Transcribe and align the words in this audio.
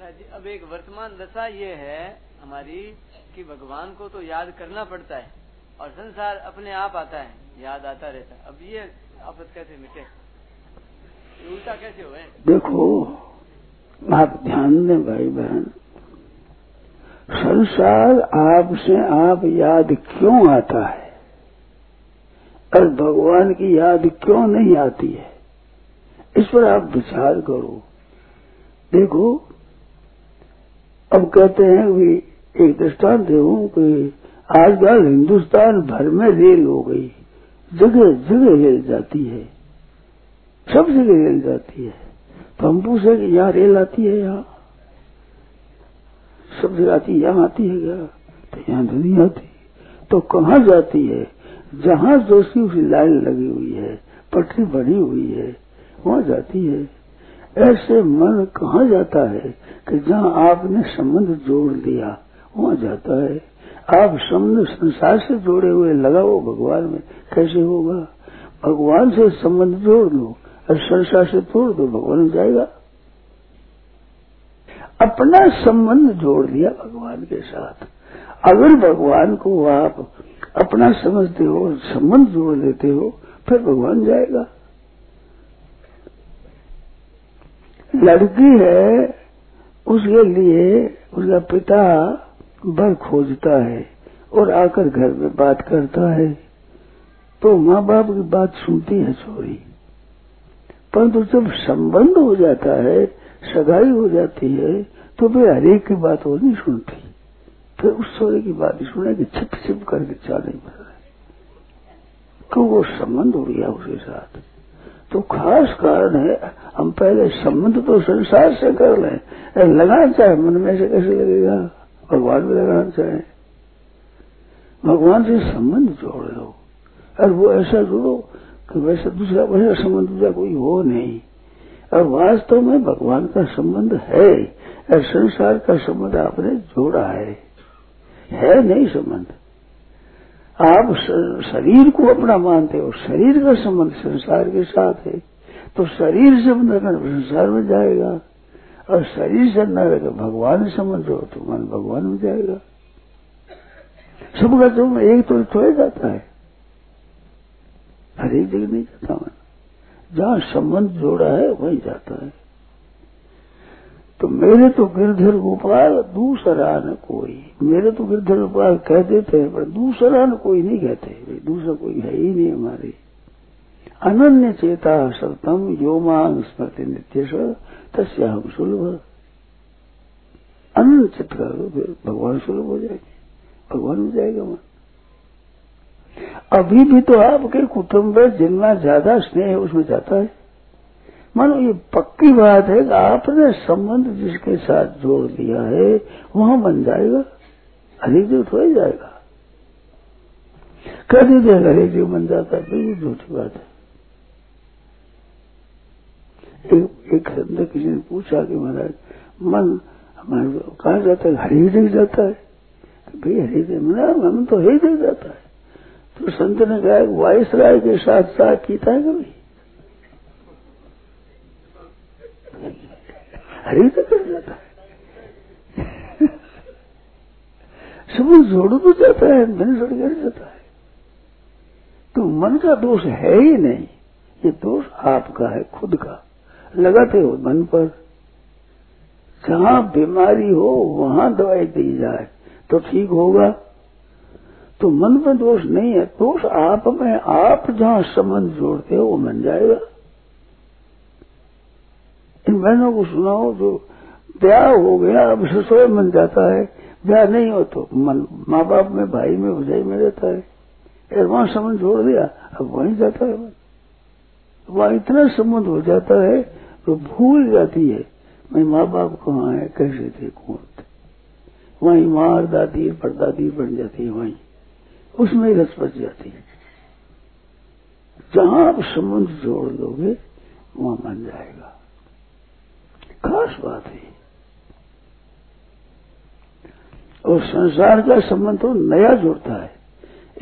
महाराज 0.00 0.18
जी, 0.18 0.24
अब 0.32 0.46
एक 0.46 0.62
वर्तमान 0.64 1.16
दशा 1.16 1.46
ये 1.46 1.72
है 1.74 2.04
हमारी 2.42 2.80
कि 3.34 3.42
भगवान 3.44 3.90
को 3.94 4.08
तो 4.08 4.20
याद 4.22 4.52
करना 4.58 4.84
पड़ता 4.84 5.16
है 5.16 5.26
और 5.80 5.88
संसार 5.88 6.36
अपने 6.36 6.72
आप 6.74 6.96
आता 6.96 7.18
है, 7.18 7.34
याद 7.62 7.84
आता 7.86 8.08
रहता 8.08 8.34
है। 8.34 8.46
अब 8.48 8.58
ये 8.62 8.80
आपस 9.22 9.50
कैसे 9.54 9.76
मिटे? 9.76 10.04
उल्टा 11.50 11.74
कैसे 11.74 12.02
हुए? 12.02 12.22
देखो, 12.46 12.86
आप 14.02 14.40
ध्यान 14.44 14.86
दें 14.88 15.04
भाई 15.06 15.28
बहन, 15.36 15.62
संसार 17.34 18.20
आपसे 18.40 18.96
आप 19.18 19.44
याद 19.58 19.92
क्यों 20.08 20.50
आता 20.50 20.86
है? 20.86 21.12
और 22.72 22.88
भगवान 22.96 23.54
की 23.54 23.76
याद 23.78 24.10
क्यों 24.24 24.46
नहीं 24.48 24.76
आती 24.78 25.12
है? 25.12 25.30
इस 26.36 26.48
पर 26.48 26.64
आप 26.64 26.90
विचार 26.96 27.40
करो। 27.42 27.80
देखो 28.92 29.24
अब 31.12 31.28
कहते 31.28 31.64
हैं 31.64 31.92
कि 31.92 32.22
एक 32.64 32.78
दृष्टांत 32.78 33.30
हूँ 33.30 33.68
कि 33.68 34.14
आजकल 34.50 35.04
हिंदुस्तान 35.04 35.80
भर 35.80 36.02
में 36.02 36.30
रेल 36.30 36.64
हो 36.64 36.82
गई। 36.82 37.12
जगह 37.74 38.12
जगह 38.12 38.62
रेल 38.62 38.82
जाती 38.82 39.24
है। 39.24 39.44
सब 40.74 40.86
जगह 40.88 41.24
रेल 41.24 41.40
जाती 41.40 41.84
है। 41.84 41.94
तो 42.60 42.68
हम 42.68 42.80
पूछे 42.82 43.16
कि 43.16 43.36
यहाँ 43.36 43.52
रेल 43.52 43.76
आती 43.76 44.04
है 44.04 44.18
यहाँ? 44.18 44.46
सब 46.62 46.76
जगह 46.76 46.94
आती 46.94 47.12
है 47.12 47.18
यहाँ 47.18 47.44
आती 47.44 47.68
है 47.68 47.80
क्या? 47.80 47.96
तो 48.52 48.72
यहाँ 48.72 48.86
तो 48.86 48.96
नहीं 48.96 49.18
आती। 49.18 49.48
तो 50.10 50.20
कहाँ 50.20 50.58
जाती 50.66 51.06
है? 51.06 51.30
जहाँ 51.74 52.18
जोशी 52.18 52.60
उसी 52.60 52.90
लाइन 52.90 53.20
लगी 53.20 53.46
हुई 53.46 53.72
है, 53.72 54.00
पटरी 54.34 54.64
बनी 54.64 54.98
हुई 54.98 55.32
है, 55.32 55.56
वहाँ 56.06 56.22
जाती 56.22 56.66
है। 56.66 56.99
ऐसे 57.58 58.02
मन 58.02 58.46
कहाँ 58.56 58.88
जाता 58.88 59.30
है 59.30 59.54
कि 59.88 59.98
जहाँ 59.98 60.50
आपने 60.50 60.82
संबंध 60.82 61.28
जोड़ 61.28 61.72
दिया 61.72 62.18
वहाँ 62.56 62.76
जाता 62.76 63.24
है। 63.24 63.50
आप 63.98 64.18
संबंध 64.18 64.66
संसार 64.66 65.18
से 65.18 65.38
जोड़े 65.38 65.68
हुए 65.68 65.92
लगाओ 65.92 66.40
भगवान 66.40 66.84
में, 66.84 67.02
कैसे 67.34 67.60
होगा? 67.60 68.08
भगवान 68.66 69.10
से 69.10 69.30
संबंध 69.30 69.74
जोड़ 69.74 70.08
दो 70.08 70.36
और 70.70 70.76
संसार 70.76 71.24
से 71.24 71.40
तोड़ 71.40 71.72
दो, 71.72 71.86
भगवान 71.86 72.30
जाएगा। 72.30 72.68
अपना 75.00 75.64
संबंध 75.64 76.10
जोड़ 76.10 76.46
दिया 76.46 76.70
भगवान 76.70 77.16
के 77.16 77.40
साथ। 77.40 77.86
अगर 78.54 78.92
भगवान 78.92 79.36
को 79.36 79.66
आप 79.66 80.12
अपना 80.56 80.92
समझते 80.92 81.44
हो, 81.44 81.76
संबंध 81.76 82.28
जोड़ 82.28 82.58
देते 82.58 82.88
हो, 82.88 83.12
फिर 83.48 83.58
भगवान 83.58 84.04
जाएगा। 84.04 84.46
लड़की 88.02 88.58
है, 88.58 89.06
उसके 89.86 90.24
लिए 90.24 90.86
उसका 91.14 91.38
पिता 91.50 91.82
बर 92.66 92.94
खोजता 93.02 93.56
है 93.64 93.88
और 94.32 94.50
आकर 94.52 94.88
घर 94.88 95.12
में 95.12 95.34
बात 95.36 95.60
करता 95.68 96.10
है। 96.12 96.32
तो 97.42 97.56
माँ 97.58 97.84
बाप 97.86 98.06
की 98.06 98.22
बात 98.30 98.54
सुनती 98.56 98.98
है 98.98 99.12
छोरी 99.12 99.58
परंतु 100.94 101.22
जब 101.24 101.50
संबंध 101.56 102.16
हो 102.18 102.34
जाता 102.36 102.72
है, 102.82 103.06
सगाई 103.46 103.90
हो 103.90 104.08
जाती 104.08 104.52
है 104.54 104.82
तो 105.18 105.28
वे 105.28 105.48
हरेक 105.50 105.86
की 105.86 105.94
बात 105.96 106.26
वो 106.26 106.36
नहीं 106.36 106.54
सुनती। 106.54 107.02
फिर 107.80 107.90
उस 107.92 108.18
छोरे 108.18 108.40
की 108.40 108.52
बात 108.52 108.78
सुनेगी 108.84 109.24
छिप 109.34 109.54
छिप 109.66 109.84
करके 109.88 110.14
चाले 110.26 110.52
पड़ 110.52 110.72
रहे 110.72 110.88
क्यों 112.52 112.66
वो 112.68 112.82
संबंध 112.84 113.34
हो 113.34 113.42
गया 113.44 113.68
उसके 113.68 113.96
साथ? 113.96 114.38
तो 115.12 115.20
खास 115.20 115.76
कारण 115.80 116.16
है, 116.16 116.40
हम 116.76 116.90
पहले 116.90 117.28
संबंध 117.28 117.86
तो 117.86 118.00
संसार 118.00 118.54
से 118.54 118.72
कर 118.72 118.98
लें। 118.98 119.20
लगाना 119.74 120.12
चाहे, 120.12 120.36
मन 120.36 120.52
में 120.52 120.78
से 120.78 120.88
कैसे 120.88 121.06
लगेगा? 121.06 121.70
भगवान 122.12 122.42
में 122.42 122.62
लगाना 122.62 122.90
चाहे। 122.90 123.20
भगवान 124.84 125.24
से 125.24 125.40
संबंध 125.40 125.88
जोड़ 125.88 126.36
लो। 126.36 126.54
और 127.20 127.30
वो 127.30 127.52
ऐसा 127.52 127.82
जोड़ो 127.82 128.28
कि 128.72 128.78
वैसा 128.78 129.10
दूसरा, 129.10 129.44
वैसा 129.44 129.82
संबंध 129.82 130.08
दूसरा 130.08 130.30
कोई 130.30 130.54
हो 130.54 130.82
नहीं। 130.82 131.20
और 131.94 132.02
वास्तव 132.02 132.60
में 132.60 132.84
भगवान 132.84 133.26
का 133.26 133.44
संबंध 133.44 133.94
है, 133.94 134.44
और 134.92 135.02
संसार 135.02 135.58
का 135.58 135.76
संबंध 135.76 136.16
आपने 136.16 136.56
जोड़ा 136.56 137.06
है। 137.06 137.38
है 138.30 138.62
नहीं 138.62 138.86
संबंध? 138.86 139.26
आप 140.60 140.92
शरीर 141.44 141.90
को 141.90 142.06
अपना 142.06 142.36
मानते 142.38 142.78
हो, 142.78 142.90
शरीर 142.98 143.42
का 143.44 143.52
संबंध 143.54 143.92
संसार 143.94 144.48
के 144.50 144.62
साथ 144.64 145.06
है 145.06 145.18
तो 145.76 145.86
शरीर 145.88 146.40
से 146.42 146.50
अगर 146.50 146.96
संसार 146.98 147.50
में 147.50 147.66
जाएगा, 147.66 148.10
और 148.88 149.04
शरीर 149.06 149.52
से 149.52 149.64
न 149.66 149.78
रहेगा 149.80 150.10
भगवान 150.18 150.64
से 150.64 150.70
संबंध 150.70 151.06
हो 151.06 151.16
तो 151.34 151.40
मन 151.42 151.64
भगवान 151.68 152.04
में 152.04 152.18
जाएगा। 152.18 152.54
सबका 154.34 154.68
तुम 154.76 154.98
एक 155.00 155.24
तो 155.26 155.42
थोड़े 155.44 155.72
जाता 155.72 156.08
है। 156.08 156.24
हर 158.16 158.34
एक 158.36 158.48
जगह 158.48 158.66
नहीं 158.66 158.82
जाता 158.82 159.14
मन। 159.14 159.30
जहाँ 160.10 160.38
संबंध 160.46 160.90
जोड़ा 161.00 161.28
है, 161.28 161.50
वहीं 161.50 161.78
जाता 161.78 162.24
है। 162.24 162.32
तो 164.20 164.28
मेरे 164.28 164.68
तो 164.68 164.86
गिरधर 164.86 165.36
गोपाल 165.36 165.94
दूसरा 166.14 166.78
न 166.80 166.94
कोई। 167.08 167.34
मेरे 167.62 167.90
तो 167.90 168.04
गिरधर 168.04 168.38
गोपाल 168.38 168.76
कह 168.86 169.02
देते 169.02 169.40
हैं 169.40 169.52
पर 169.52 169.64
दूसरा 169.70 170.24
न 170.26 170.36
कोई 170.36 170.62
नहीं 170.62 170.78
कहते। 170.80 171.40
दूसरा 171.46 171.74
कोई 171.74 172.00
है 172.00 172.16
ही 172.16 172.30
नहीं 172.30 172.50
हमारे। 172.52 172.92
अनन्य 174.02 174.52
चेता 174.52 174.96
सतम 175.10 175.68
योमांग 175.82 176.42
स्मृति 176.42 176.84
नित्य 176.84 177.54
तस्या 177.96 178.32
हम 178.32 178.42
सुलभ। 178.48 178.98
अनन्य 180.76 181.06
चित्त 181.08 181.32
कर 181.32 181.52
दो 181.52 181.68
फिर 181.70 181.94
भगवान 182.06 182.38
सुलभ 182.38 182.66
हो 182.66 182.78
जाएँगे। 182.78 183.18
भगवान 183.70 183.98
हो 183.98 184.10
जाएगा 184.10 184.44
मन 184.44 184.56
अभी 186.52 186.84
भी 186.84 187.00
तो 187.00 187.18
आपके 187.20 187.64
कुटुंब 187.66 188.18
में 188.18 188.36
जितना 188.38 188.74
ज़्यादा 188.74 189.18
स्नेह 189.20 189.46
है, 189.46 189.58
उसमें 189.58 189.82
जाता 189.84 190.16
है। 190.16 190.39
मानो 191.36 191.56
ये 191.56 191.72
पक्की 191.72 192.32
बात 192.32 192.64
है 192.64 192.84
कि 192.84 192.90
आपने 192.90 193.52
संबंध 193.52 194.06
जिसके 194.06 194.56
साथ 194.56 194.86
जोड़ 194.86 195.30
दिया 195.30 195.62
है, 195.62 196.04
वहाँ 196.36 196.60
बन 196.60 196.82
जाएगा 196.84 197.24
हरेक 198.04 198.28
जीव 198.28 198.44
थोड़ा 198.52 198.80
जाएगा। 198.80 199.16
कह 201.10 201.22
दीजिए 201.22 201.54
हरेक 201.54 201.92
जीव 201.92 202.06
बन 202.06 202.26
जाता 202.26 202.56
है, 202.56 202.62
बिल्कुल 202.62 203.08
झूठी 203.08 203.34
बात 203.34 203.54
है। 203.54 203.70
एक 206.72 207.14
एक 207.14 207.28
संत 207.28 207.70
किसी 207.72 207.88
ने 207.88 207.98
पूछा 207.98 208.44
कि 208.44 208.54
महाराज, 208.54 208.92
मन 209.42 209.80
हमारे 210.18 210.60
कहा 210.80 210.98
जाता 210.98 211.28
है? 211.28 211.34
हरी 211.34 211.68
जग 211.68 211.88
जाता 211.88 212.22
है? 212.22 212.32
भाई 213.16 213.40
हरी 213.40 213.62
जग 213.62 213.82
मन 213.82 214.44
तो 214.44 214.56
हरी 214.56 214.78
जग 214.78 215.02
जाता 215.02 215.28
है। 215.28 215.38
तो 216.16 216.30
संत 216.30 216.62
ने 216.62 216.80
कहा 216.80 217.22
वायस 217.22 217.54
राय 217.54 217.80
के 217.80 217.96
साथ 217.96 218.22
साथ 218.22 218.56
कीता 218.56 218.92
है 218.92 219.02
कभी? 219.02 219.26
हरी 223.70 223.88
जग 223.88 224.08
कर 224.10 224.24
जाता 224.30 224.52
है 224.52 224.68
सब 228.10 228.32
जोड़ 228.44 228.72
तो 228.74 228.92
जाता 228.92 229.26
है 229.26 229.42
मन 229.50 229.74
जोड़ 229.74 229.88
कर 229.88 230.14
जाता 230.14 230.44
है। 230.44 230.58
तो 232.14 232.24
मन 232.40 232.56
का 232.58 232.74
दोष 232.74 233.04
है 233.04 233.34
ही 233.34 233.56
नहीं, 233.56 233.86
ये 234.42 234.50
दोष 234.52 234.84
आपका 235.06 235.48
है, 235.48 235.62
खुद 235.74 235.96
का। 235.96 236.24
लगाते 236.74 237.18
हो 237.18 237.32
मन 237.38 237.62
पर। 237.64 237.86
जहाँ 239.44 239.82
बीमारी 239.90 240.50
हो, 240.50 240.70
वहाँ 240.98 241.34
दवाई 241.36 241.66
दी 241.66 241.96
जाए 241.98 242.26
तो 242.70 242.78
ठीक 242.80 243.08
होगा। 243.10 243.50
तो 244.80 244.90
मन 244.90 245.22
में 245.26 245.36
दोष 245.38 245.64
नहीं 245.64 245.92
है, 245.92 246.04
दोष 246.18 246.44
आप 246.44 246.86
में, 247.00 247.20
आप 247.20 247.70
जहाँ 247.70 248.02
संबंध 248.02 248.52
जोड़ते 248.52 248.96
हो, 248.96 249.04
वो 249.06 249.16
बन 249.18 249.42
जाएगा। 249.42 249.78
बहनों 252.52 252.92
को 252.92 253.04
सुनाओ 253.04 253.52
जो 253.54 253.70
ब्याह 254.40 254.70
हो 254.72 254.96
गया, 254.98 255.30
अब 255.32 255.46
ससुर 255.46 255.86
मन 255.88 256.10
जाता 256.10 256.52
है। 256.54 256.64
ब्याह 257.06 257.24
नहीं 257.26 257.50
हो 257.50 257.62
तो 257.64 257.88
मन 257.94 258.26
माँ 258.48 258.64
बाप 258.66 258.90
में, 258.90 259.06
भाई 259.10 259.36
में 259.36 259.54
भजाई 259.54 259.82
में 259.82 259.96
रहता 259.98 260.26
है। 260.26 261.24
वहाँ 261.24 261.46
संबंध 261.46 261.78
जोड़ 261.78 262.00
दिया, 262.02 262.24
अब 262.52 262.70
वहीं 262.70 262.94
जाता 262.96 263.24
है 263.24 263.52
वहाँ 264.68 264.94
इतना 264.94 265.26
संबंध 265.28 265.66
हो 265.66 265.80
जाता 265.82 266.22
है 266.22 266.42
तो 266.86 266.94
भूल 266.96 267.50
जाती 267.50 267.88
है, 267.88 268.04
मैं 268.50 268.62
माँ 268.64 268.86
बाप 268.86 269.18
कहाँ 269.24 269.52
है, 269.54 269.66
कैसे 269.76 270.10
थे, 270.10 270.28
कौन 270.28 270.56
थे? 270.56 270.84
वहीं 271.82 272.06
मार 272.06 272.46
दादी, 272.46 272.90
परदादी 272.92 273.50
बन 273.50 273.76
जाती 273.76 274.04
है 274.04 274.10
वहीं। 274.10 274.34
उसमें 275.14 275.54
रस 275.54 275.74
बच 275.80 275.96
जाती 275.96 276.30
है। 276.30 276.44
जहाँ 278.34 278.66
आप 278.68 278.80
संबंध 278.84 279.28
जोड़ 279.42 279.68
दोगे, 279.70 280.16
वहाँ 280.76 280.96
बन 280.96 281.24
जाएगा। 281.24 281.79
खास 283.24 283.56
बात 283.64 283.86
है। 283.86 284.10
और 287.26 287.40
संसार 287.40 288.02
का 288.02 288.20
संबंध 288.20 288.58
तो 288.58 288.72
नया 288.72 289.14
जुड़ता 289.14 289.54
है। 289.54 289.70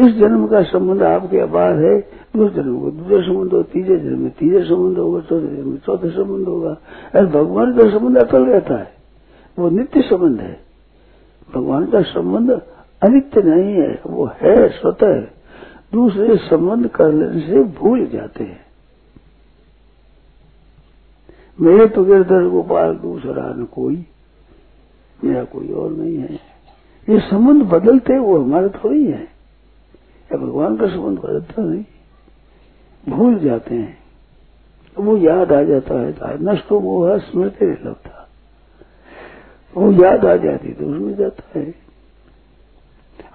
इस 0.00 0.06
जन्म 0.06 0.46
का 0.46 0.62
संबंध 0.62 1.02
आपके 1.02 1.44
बाद 1.44 1.76
है 1.76 2.00
दूसरे 2.36 2.62
जन्म 2.62 2.80
को 2.80 2.90
दूसरे 2.90 3.22
संबंध 3.22 3.50
हो 3.50 3.62
तीसरे 3.62 3.96
जन्म 3.96 4.18
में 4.18 4.30
तीसरे 4.30 4.64
संबंध 4.64 4.98
होगा, 4.98 5.20
चौथे 5.20 5.56
जन्म 5.56 5.68
में 5.68 5.78
चौथे 5.78 6.10
संबंध 6.10 6.46
होगा। 6.46 6.76
ऐसे 7.14 7.26
भगवान 7.26 7.78
का 7.78 7.90
संबंध 7.90 8.18
अटल 8.18 8.44
रहता 8.44 8.74
है। 8.74 8.92
वो 9.58 9.70
नित्य 9.70 10.02
संबंध 10.02 10.40
है। 10.40 10.60
भगवान 11.54 11.86
का 11.86 12.02
संबंध 12.02 12.50
अनित्य 13.02 13.42
नहीं 13.42 13.74
है, 13.74 14.00
वो 14.06 14.26
है, 14.26 14.68
स्वतः 14.68 15.20
दूसरे 15.92 16.36
संबंध 16.36 16.88
कर 16.88 17.12
लेने 17.12 17.40
से 17.40 17.62
भूल 17.62 18.06
जाते 18.06 18.44
हैं। 18.44 18.67
मेरे 21.60 21.86
तो 21.86 22.04
गिरधर 22.04 22.48
गोपाल 22.48 22.94
दूसरा 22.94 23.54
न 23.54 23.64
कोई, 23.64 24.06
मेरा 25.24 25.44
कोई 25.44 25.72
और 25.72 25.90
नहीं 25.90 26.16
है। 26.16 26.32
ये 27.08 27.20
संबंध 27.20 27.62
बदलते 27.62 28.18
वो 28.18 28.38
हमारा 28.38 28.68
थोड़ी 28.68 29.04
है। 29.04 29.22
या 30.32 30.36
भगवान 30.36 30.76
का 30.76 30.86
संबंध 30.86 31.18
बदलता 31.18 31.62
नहीं। 31.62 31.84
भूल 33.08 33.38
जाते 33.38 33.74
हैं। 33.74 33.98
वो 34.98 35.16
याद 35.16 35.52
आ 35.52 35.62
जाता 35.62 35.94
है 36.00 36.44
नष्ट 36.44 36.72
वो 36.72 37.06
है, 37.06 37.18
स्मृति 37.18 37.66
लगता 37.66 38.28
वो 39.76 39.92
याद 39.92 40.24
आ 40.24 40.36
जाती 40.36 40.72
तो 40.72 40.86
उसमें 40.86 41.16
जाता 41.16 41.58
है। 41.58 41.74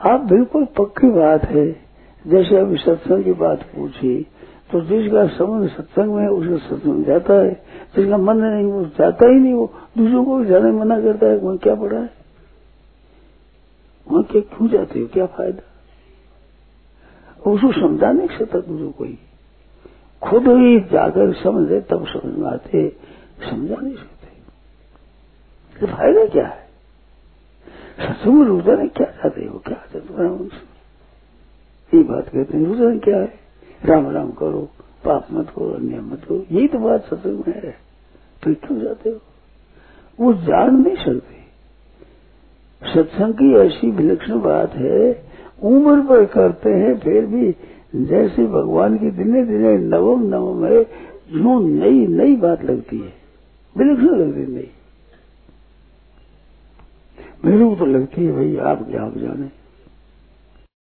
आप 0.06 0.20
बिल्कुल 0.20 0.66
पक्की 0.66 1.10
बात 1.10 1.46
है। 1.46 1.72
जैसे 2.28 2.58
अभी 2.58 2.78
सत्संग 2.78 3.24
की 3.24 3.34
बात 3.34 3.62
पूछी 3.64 4.28
तो 4.72 4.82
जिसका 4.82 5.28
संबंध 5.28 5.70
सत्संग 5.70 6.14
में 6.16 6.28
उसका 6.28 6.58
सत्संग 6.70 7.06
जाता 7.06 7.34
है। 7.34 7.54
जिसका 7.96 8.18
मन 8.18 8.38
नहीं, 8.38 8.66
वो 8.66 8.86
जाता 8.86 9.28
ही 9.28 9.40
नहीं, 9.40 9.54
वो 9.54 9.74
दूसरों 9.98 10.26
को 10.26 10.38
भी 10.38 10.46
जाने 10.46 10.72
मना 10.72 11.02
करता 11.02 11.28
है 11.28 11.38
वहाँ 11.38 11.58
क्या 11.58 11.76
पड़ा 11.76 12.00
है? 12.00 12.14
वहाँ 14.08 14.24
क्या, 14.24 14.42
क्यों 14.42 14.70
जाते 14.70 15.00
हो? 15.00 15.08
क्या 15.08 15.26
फ़ायदा? 15.26 15.64
उसको 17.52 17.72
समझा 17.72 18.12
नहीं 18.12 18.28
सकता 18.28 18.60
दूसरों 18.60 18.92
को 18.92 19.04
ही। 19.04 19.20
खुद 20.22 20.48
ही 20.48 20.80
जाकर 20.80 21.34
समझे 21.34 21.82
तब 21.82 22.08
समझ 22.08 22.34
में 22.36 22.50
आते 22.52 22.90
समझा 23.50 23.76
नहीं 23.76 23.96
सकते 23.96 24.28
तो 25.80 25.88
फ़ायदा 25.88 26.26
क्या 26.26 26.48
है? 26.48 26.64
सत्संग 28.00 28.34
में 28.34 28.46
रुझाने 28.46 28.88
क्या 28.88 29.08
चाहते 29.08 29.46
हो? 29.46 29.60
क्या 29.60 29.86
चाहते 29.94 30.24
हो 30.24 30.50
ये 31.94 32.04
बात 32.04 32.30
कहते 32.30 32.58
हैं 32.58 32.66
रुझान 32.66 33.00
क्या 33.00 33.18
है? 33.18 33.43
राम 33.86 34.10
राम 34.10 34.32
करो, 34.32 34.70
पाप 35.06 35.28
मत 35.32 35.50
करो 35.50 35.72
अन्य 35.72 36.00
मत 36.00 36.24
करो। 36.24 36.46
यही 36.52 36.68
तो 36.68 36.80
बात 36.80 37.06
सत्संग 37.06 37.44
में 37.48 37.62
है। 37.64 37.76
तो 38.44 38.54
क्यों 38.54 38.80
जाते 38.80 39.10
हो। 39.10 39.18
वो 40.20 40.34
जान 40.34 40.76
नहीं 40.76 40.96
सकते। 40.96 41.44
सत्संग 42.94 43.34
की 43.34 43.54
ऐसी 43.54 43.92
विलक्षण 43.92 44.42
बात 44.42 44.74
है, 44.74 45.26
उम्र 45.64 46.08
पर 46.08 46.26
करते 46.26 46.70
हैं, 46.70 47.00
फिर 47.00 47.26
भी 47.26 47.56
जैसे 47.96 48.46
भगवान 48.46 48.98
की 48.98 49.12
दिने 49.12 49.46
दिने 49.46 49.78
नवम 49.78 50.24
नवम 50.24 50.66
है, 50.66 50.82
यूँ 51.32 51.70
नई 51.70 52.08
नई 52.08 52.36
बात 52.36 52.64
लगती 52.64 52.98
है। 52.98 53.14
विलक्षण 53.78 54.06
लगती 54.06 54.54
नहीं। 54.54 54.68
मेरे 57.46 57.70
को 57.70 57.76
तो 57.76 57.86
लगती 57.86 58.26
है, 58.26 58.32
भाई 58.32 58.58
आप 58.58 58.90
क्या 58.90 59.04
आप 59.04 59.18
जाने। 59.18 59.63